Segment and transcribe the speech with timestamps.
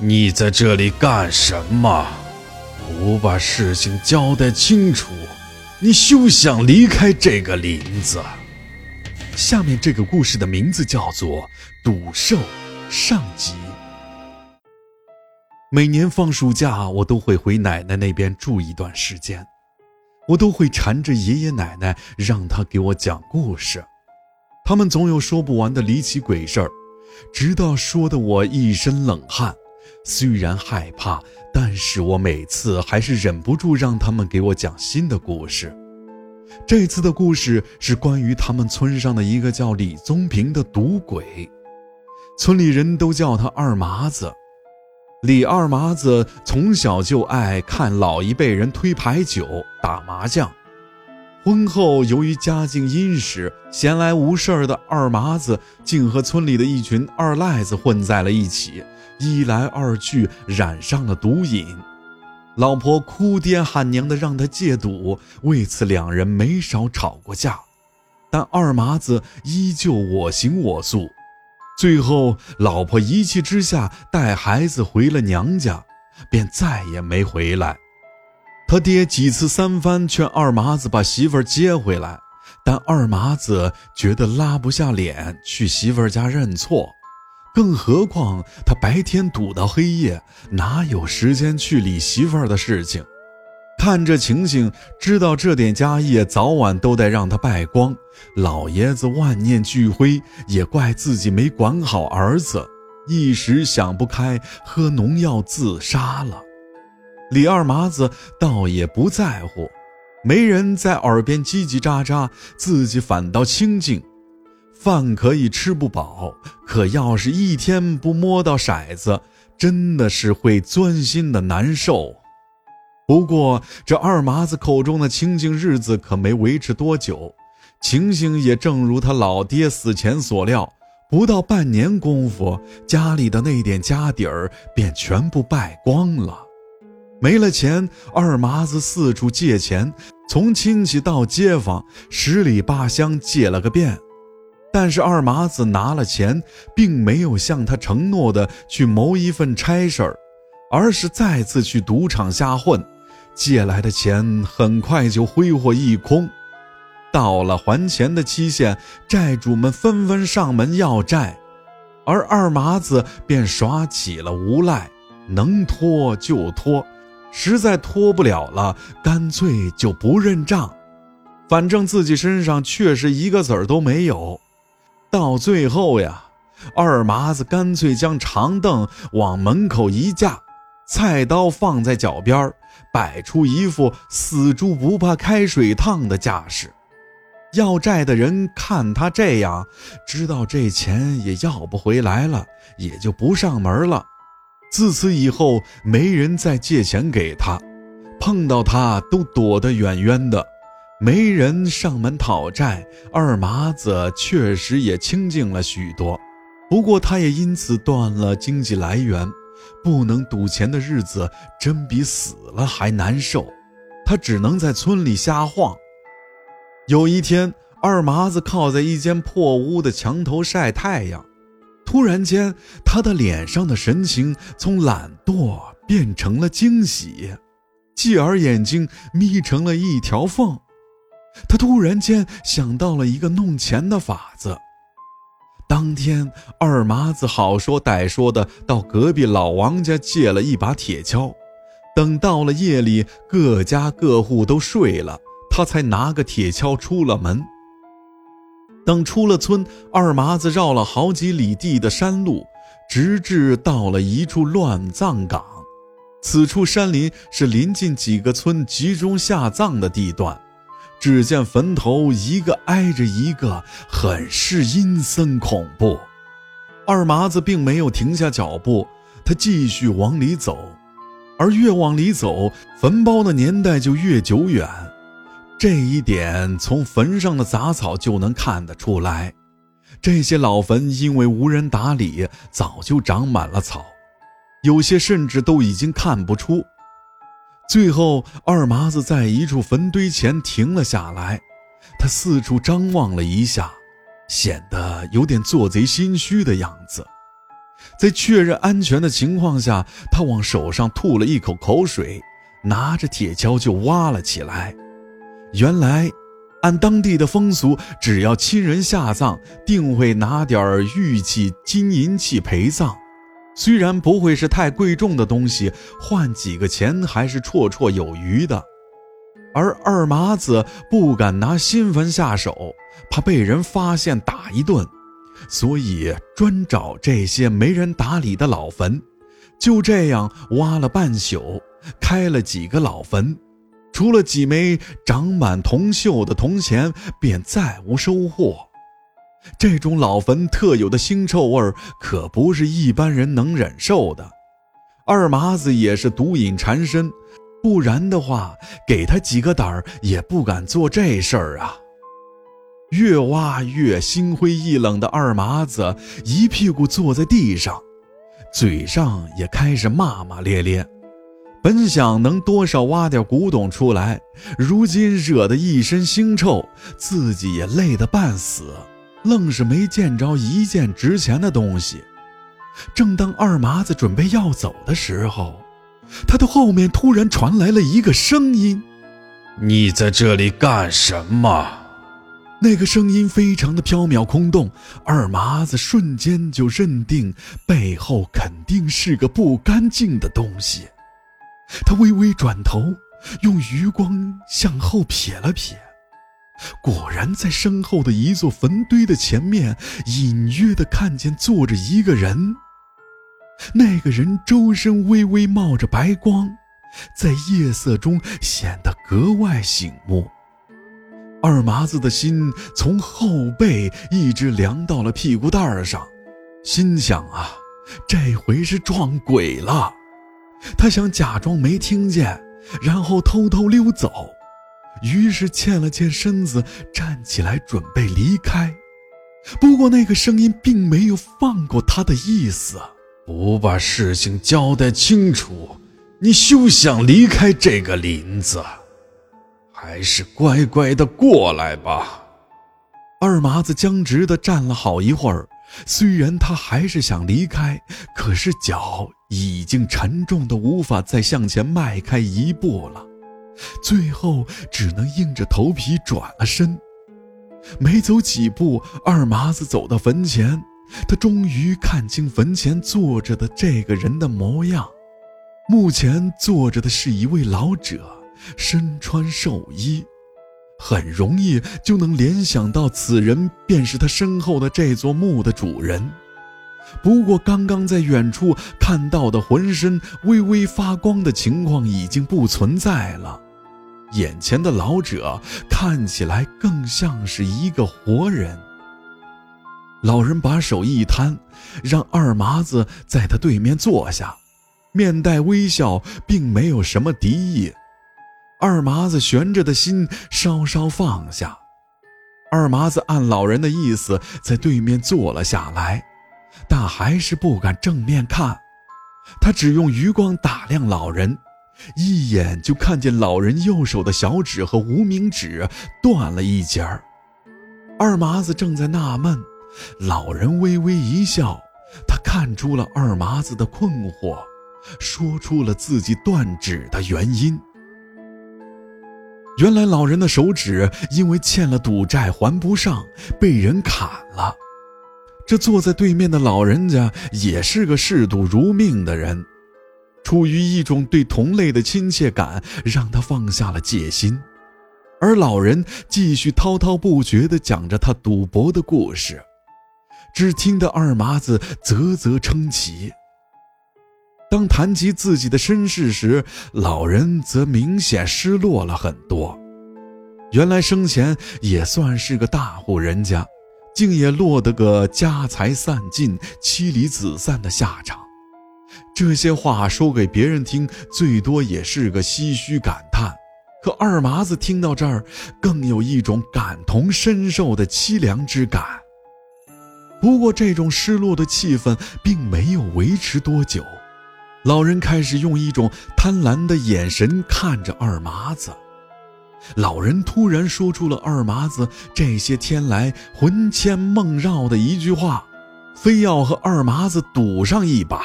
[0.00, 2.06] 你在这里干什么？
[3.00, 5.12] 不把事情交代清楚，
[5.80, 8.22] 你休想离开这个林子。
[9.34, 11.42] 下面这个故事的名字叫做
[11.82, 12.36] 《赌兽》
[12.88, 13.54] 上集。
[15.72, 19.44] 每年放暑假，我都会回奶奶那边住一段时间，
[20.28, 23.84] 我都会缠着爷爷奶奶，让他给我讲故事。
[24.64, 26.70] 他们总有说不完的离奇鬼事儿，
[27.34, 29.52] 直到说的我一身冷汗。
[30.04, 31.22] 虽然害怕，
[31.52, 35.74] 但是我每次还是忍不住让他们给我讲新的故事。
[36.66, 41.48] 这次的故事是关于他们村上的一个叫李宗平的赌鬼，
[42.38, 44.32] 村里人都叫他二麻子。
[45.22, 49.46] 李二麻子从小就爱看老一辈人推牌九、
[49.82, 50.50] 打麻将。
[51.48, 58.84] 婚后，由于家境殷实，闲来无事儿的二麻子竟和村里的一群二赖子混在了一起。
[59.18, 61.74] 一来二去，染上了毒瘾，
[62.56, 67.58] 老婆哭爹喊娘的让他戒赌，为此两人没少吵过架，
[68.30, 71.08] 但二麻子依旧我行我素，
[71.78, 75.82] 最后老婆一气之下带孩子回了娘家，
[76.30, 77.74] 便再也没回来。
[78.68, 82.20] 他爹几次三番劝二麻子把媳妇儿接回来，
[82.62, 86.86] 但二麻子觉得拉不下脸去媳妇儿家认错。
[87.54, 93.02] 更何况他白天赌到黑夜，哪有时间去理媳妇儿的事情？
[93.78, 97.96] 看这情形，知道这点家业早晚都得让他败光。
[98.36, 102.68] 老爷子万念俱灰，也怪自己没管好儿子，
[103.08, 106.42] 一时想不开，喝农药自杀了。
[107.30, 109.68] 李二麻子倒也不在乎，
[110.24, 114.02] 没人在耳边叽叽喳喳，自己反倒清静。
[114.74, 116.32] 饭可以吃不饱，
[116.66, 119.20] 可要是一天不摸到骰子，
[119.58, 122.14] 真的是会钻心的难受。
[123.06, 127.34] 不过这二麻子口中的清静日子可没维持多久，
[127.80, 130.72] 情形也正如他老爹死前所料，
[131.10, 136.38] 不到半年功夫，家里的那点家底儿便全部败光了。
[137.20, 139.92] 没了钱，二麻子四处借钱，
[140.28, 143.98] 从亲戚到街坊，十里八乡借了个遍。
[144.72, 146.40] 但是二麻子拿了钱，
[146.76, 150.16] 并没有像他承诺的去谋一份差事儿，
[150.70, 152.84] 而是再次去赌场瞎混，
[153.34, 156.28] 借来的钱很快就挥霍一空。
[157.10, 161.36] 到了还钱的期限，债主们纷纷上门要债，
[162.04, 164.88] 而二麻子便耍起了无赖，
[165.26, 166.86] 能拖就拖，
[167.30, 170.74] 实在拖不了了，干脆就不认账，
[171.48, 174.40] 反正自己身上确实一个子儿都没有。
[175.10, 176.24] 到最后呀，
[176.74, 180.38] 二麻子干脆将长凳往门口一架，
[180.86, 182.52] 菜刀放在脚边
[182.92, 186.70] 摆出一副死猪不怕开水烫的架势。
[187.54, 189.64] 要债的人看他这样，
[190.06, 192.44] 知道这钱也要不回来了，
[192.76, 194.04] 也就不上门了。
[194.70, 197.58] 自此以后，没人再借钱给他，
[198.20, 200.46] 碰到他都躲得远远的。
[201.00, 206.18] 没人上门讨债，二麻子确实也清静了许多。
[206.68, 209.26] 不过，他也因此断了经济来源，
[209.82, 213.46] 不能赌钱的日子真比死了还难受。
[214.04, 215.74] 他只能在村里瞎晃。
[216.88, 221.24] 有一天，二麻子靠在一间破屋的墙头晒太阳，
[221.90, 222.54] 突然间，
[222.84, 227.34] 他的脸上的神情从懒惰变成了惊喜，
[227.96, 230.58] 继而眼睛眯成了一条缝。
[231.48, 234.54] 他突然间想到了一个弄钱的法子。
[235.66, 241.32] 当天，二麻子好说歹说的到隔壁老王家借了一把铁锹，
[241.96, 245.18] 等到了夜里，各家各户都睡了，
[245.50, 247.42] 他才拿个铁锹出了门。
[248.88, 252.46] 等出了村，二麻子绕了好几里地的山路，
[252.88, 255.44] 直至到了一处乱葬岗。
[256.22, 260.40] 此处山林是临近几个村集中下葬的地段。
[260.98, 265.98] 只见坟头一个挨着一个，很是阴森恐怖。
[266.86, 268.88] 二麻子并没有停下脚步，
[269.22, 270.56] 他继续往里走，
[271.38, 272.50] 而越往里走，
[272.80, 274.66] 坟包的年代就越久远。
[275.58, 279.34] 这一点从坟上的杂草就能看得出来。
[280.00, 283.84] 这些老坟因为无人打理，早就长满了草，
[284.62, 286.62] 有些甚至都已经看不出。
[287.68, 291.40] 最后，二麻子在一处坟堆前停了下来，
[291.98, 293.72] 他四处张望了一下，
[294.28, 297.04] 显得有点做贼心虚的样子。
[297.98, 302.22] 在确认安全的情况下，他往手上吐了一口口水，
[302.62, 304.72] 拿着铁锹就挖了起来。
[305.52, 306.10] 原来，
[306.62, 312.94] 按当地的风俗，只要亲人下葬，定会拿点玉器、金银器陪葬。
[313.54, 318.62] 虽然不会是太贵重的东西，换几个钱还是绰绰有余的。
[319.54, 322.72] 而二麻子不敢拿新坟下手，
[323.10, 324.86] 怕被人发现打一顿。
[325.48, 329.00] 所以专找这些没人打理的老坟，
[329.58, 331.60] 就这样挖了半宿，
[332.00, 333.36] 开了几个老坟，
[333.98, 338.56] 除了几枚长满铜锈的铜钱，便再无收获。
[339.58, 344.30] 这种老坟特有的腥臭味儿可不是一般人能忍受的。
[345.04, 347.10] 二麻子也是毒瘾缠身，
[347.60, 348.54] 不然的话，
[348.86, 351.74] 给他几个胆儿也不敢做这事儿啊。
[352.90, 357.76] 越挖越心灰意冷的二麻子一屁股坐在地上，
[358.54, 360.88] 嘴上也开始骂骂咧咧。
[361.62, 364.20] 本想能多少挖点古董出来，
[364.56, 366.66] 如今惹得一身腥臭，
[366.96, 368.72] 自己也累得半死，
[369.24, 372.02] 愣是没见着一件值钱的东西。
[372.94, 375.60] 正当二麻子准备要走的时候，
[376.26, 378.80] 他的后面突然传来了一个声音
[379.60, 381.68] ：“你在这里干什么？”
[382.62, 384.70] 那个声音非常的飘渺空洞，
[385.04, 387.34] 二麻子瞬间就认定
[387.66, 390.88] 背后肯定是个不干净的东西。
[391.84, 392.94] 他微微转头，
[393.42, 395.74] 用余光向后瞥了瞥，
[396.82, 399.76] 果然在身后的一座坟堆的前面，
[400.06, 402.56] 隐约的看见坐着一个人。
[403.74, 406.48] 那个人周身微微冒着白光，
[407.16, 410.30] 在夜色中显得格外醒目。
[411.42, 413.28] 二麻子的心从后
[413.58, 416.06] 背一直凉到了屁股蛋儿上，
[416.64, 417.50] 心想啊，
[418.08, 419.92] 这回是撞鬼了。
[420.76, 422.42] 他想假装没听见，
[422.82, 424.30] 然后偷偷溜走，
[425.02, 426.62] 于是欠了欠身子，
[426.92, 428.74] 站起来准备离开。
[429.60, 432.80] 不过那个声音并没有放过他的意思，
[433.24, 435.76] 不把事情交代清楚，
[436.18, 438.62] 你休想离开这个林子。
[439.72, 442.24] 还是乖乖的过来吧。
[443.20, 445.48] 二麻子僵直的站了好一会儿，
[445.86, 447.80] 虽然他还是想离开，
[448.14, 453.06] 可是脚已经沉重的无法再向前迈开一步了，
[453.82, 456.78] 最后只能硬着头皮转了身。
[457.78, 460.62] 没走几步，二麻子走到坟前，
[461.06, 464.88] 他终于看清坟前坐着的这个人的模样。
[465.68, 468.14] 墓前坐着的是一位老者。
[468.56, 470.04] 身穿寿衣，
[470.78, 476.08] 很容易就能联想到此人便是他身后的这座墓的主人。
[477.02, 483.40] 不过，刚刚在远处看到的浑身微微发光的情况已经不存在了，
[484.12, 488.58] 眼前的老者看起来更像是一个活人。
[490.02, 491.36] 老人把手一摊，
[491.82, 494.36] 让二麻子在他对面坐下，
[494.92, 497.72] 面带微笑，并没有什么敌意。
[498.60, 501.58] 二麻子悬着的心稍稍放下，
[502.50, 506.04] 二麻子按老人的意思在对面坐了下来，
[506.66, 508.58] 但还是不敢正面看。
[509.40, 511.36] 他只用余光打量老人，
[511.96, 515.68] 一眼就看见老人右手的小指和无名指
[516.02, 517.02] 断了一截儿。
[517.98, 519.38] 二麻子正在纳闷，
[520.00, 521.60] 老人微微一笑，
[522.06, 524.38] 他看出了二麻子的困惑，
[524.98, 527.60] 说出了自己断指的原因。
[529.58, 533.04] 原来老人的手指因为欠了赌债还不上，
[533.40, 534.54] 被人砍了。
[535.48, 539.42] 这坐在对面的老人家也是个嗜赌如命的人，
[540.22, 544.38] 出于一种对同类的亲切感，让他放下了戒心。
[545.22, 549.42] 而老人继续滔滔不绝地讲着他赌博的故事，
[550.34, 553.10] 只听得二麻子啧啧称奇。
[554.50, 559.58] 当谈及自己的身世时，老人则明显失落了很多。
[560.52, 563.46] 原来生前也算是个大户人家，
[563.98, 568.16] 竟也落得个家财散尽、妻离子散的下场。
[569.12, 573.34] 这些话说给别人听，最多也是个唏嘘感叹。
[573.82, 575.24] 可二麻子听到这儿，
[575.60, 578.84] 更有一种感同身受的凄凉之感。
[580.22, 583.82] 不过，这种失落的气氛并没有维持多久。
[584.62, 588.70] 老人开始用一种贪婪的眼神看着二麻子。
[589.76, 595.44] 老人突然说出了二麻子这些天来魂牵梦绕的一句话
[595.96, 598.24] ：“非要和二麻子赌上一把。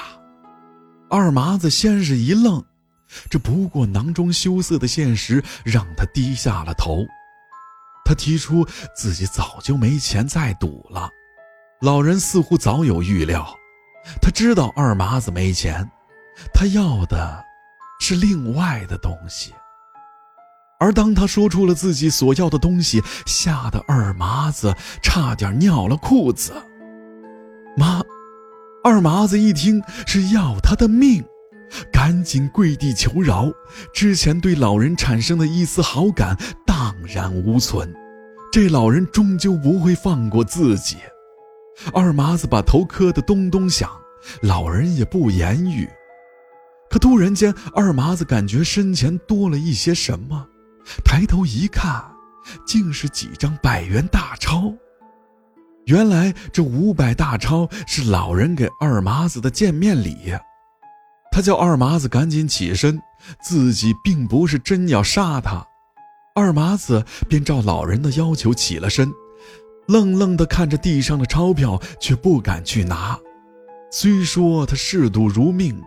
[1.09, 2.63] 二麻子先是一愣，
[3.29, 7.05] 这不过囊中羞涩的现实让他低下了头。
[8.05, 11.09] 他提出自己早就没钱再赌了。
[11.81, 13.47] 老人似乎早有预料，
[14.21, 15.89] 他知道二麻子没钱，
[16.53, 17.43] 他要的
[17.99, 19.53] 是另外的东西。
[20.83, 26.51] 而当他说出了自己所要的东西，吓得二麻子差点尿了裤子。
[27.77, 28.01] 妈，
[28.83, 31.23] 二麻子一听是要他的命，
[31.89, 33.49] 赶紧跪地求饶。
[33.93, 37.95] 之前对老人产生的一丝好感荡然无存，
[38.51, 40.97] 这老人终究不会放过自己。
[41.93, 43.89] 二麻子把头磕得咚咚响，
[44.41, 45.87] 老人也不言语。
[46.89, 50.49] 可突然间，二麻子感觉身前多了一些什么。
[51.03, 52.03] 抬头一看，
[52.65, 54.73] 竟是几张百元大钞。
[55.85, 60.33] 原来这五百大钞是老人给二麻子的见面礼。
[61.31, 63.01] 他叫二麻子赶紧起身，
[63.43, 65.65] 自己并不是真要杀他。
[66.35, 69.11] 二麻子便照老人的要求起了身，
[69.87, 73.19] 愣愣地看着地上的钞票，却不敢去拿。
[73.91, 75.79] 虽说他嗜赌如命，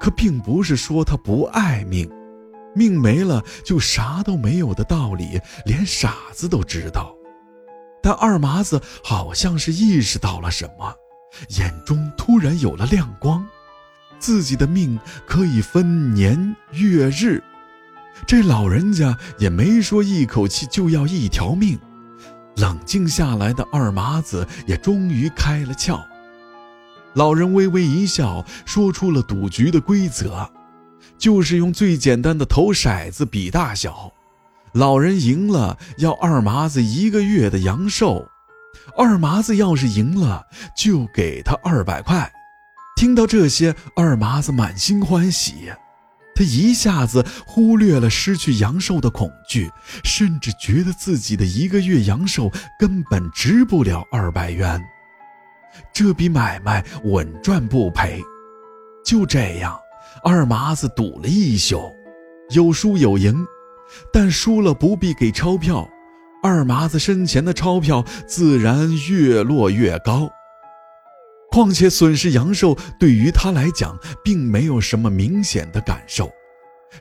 [0.00, 2.10] 可并不是说他不爱命。
[2.74, 7.14] 命没了就啥都没有的道理，连傻子都知道。
[8.02, 10.94] 但二麻子好像是意识到了什么，
[11.58, 13.46] 眼中突然有了亮光。
[14.18, 17.42] 自己的命可以分年月日，
[18.26, 21.78] 这老人家也没说一口气就要一条命。
[22.56, 26.00] 冷静下来的二麻子也终于开了窍。
[27.14, 30.48] 老人微微一笑，说出了赌局的规则。
[31.24, 34.12] 就是用最简单的投骰子比大小，
[34.74, 38.28] 老人赢了要二麻子一个月的阳寿，
[38.94, 40.44] 二麻子要是赢了
[40.76, 42.30] 就给他二百块。
[42.94, 45.72] 听到这些，二麻子满心欢喜，
[46.34, 49.70] 他一下子忽略了失去阳寿的恐惧，
[50.04, 54.78] 甚至觉得自己的一个月阳寿根本值不了二百元，
[55.90, 58.22] 这笔买卖稳赚不赔。
[59.02, 59.83] 就这样。
[60.26, 61.92] 二麻子赌了一宿，
[62.48, 63.46] 有输有赢，
[64.10, 65.86] 但输了不必给钞票，
[66.42, 70.30] 二麻子身前的钞票自然越落越高。
[71.50, 76.32] 况且损失阳寿对于他来讲并没有什么明显的感受，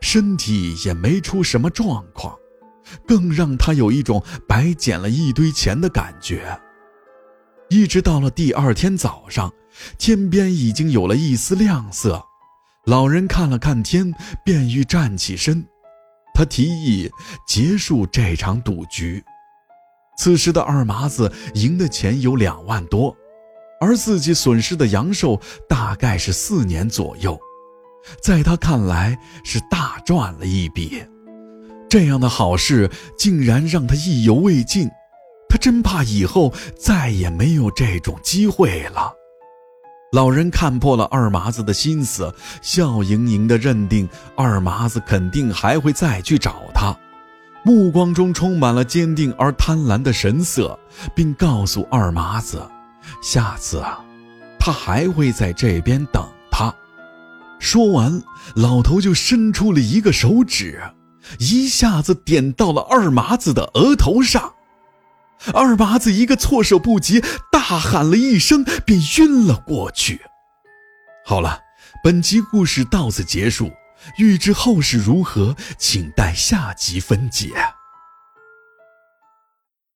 [0.01, 2.38] 身体也没出什么状况，
[3.08, 6.60] 更让他有一种白捡了一堆钱的感觉。
[7.70, 9.50] 一直到了第二天早上，
[9.98, 12.22] 天边已经有了一丝亮色。
[12.86, 14.13] 老人看了看天，
[14.44, 15.66] 便欲站起身。
[16.34, 17.10] 他提议
[17.48, 19.24] 结束这场赌局。
[20.18, 23.16] 此时的二麻子赢的钱有两万多，
[23.80, 27.40] 而自己损失的阳寿大概是四年左右，
[28.22, 31.04] 在他看来是大赚了一笔。
[31.90, 34.90] 这样的好事竟然让他意犹未尽，
[35.48, 39.13] 他真怕以后再也没有这种机会了。
[40.13, 46.96] 老人看破了二麻子的心思，笑盈盈地认定二麻子肯定还会再去找他，
[47.65, 50.77] 目光中充满了坚定而贪婪的神色，
[51.15, 52.62] 并告诉二麻子，
[53.24, 54.05] 下次啊，
[54.60, 56.72] 他还会在这边等他。
[57.58, 58.22] 说完，
[58.53, 60.79] 老头就伸出了一个手指，
[61.39, 64.53] 一下子点到了二麻子的额头上。
[65.51, 67.21] 二麻子一个措手不及，
[67.51, 70.21] 大喊了一声，便晕了过去。
[71.25, 71.59] 好了，
[72.03, 73.71] 本集故事到此结束。
[74.17, 77.51] 欲知后事如何，请待下集分解。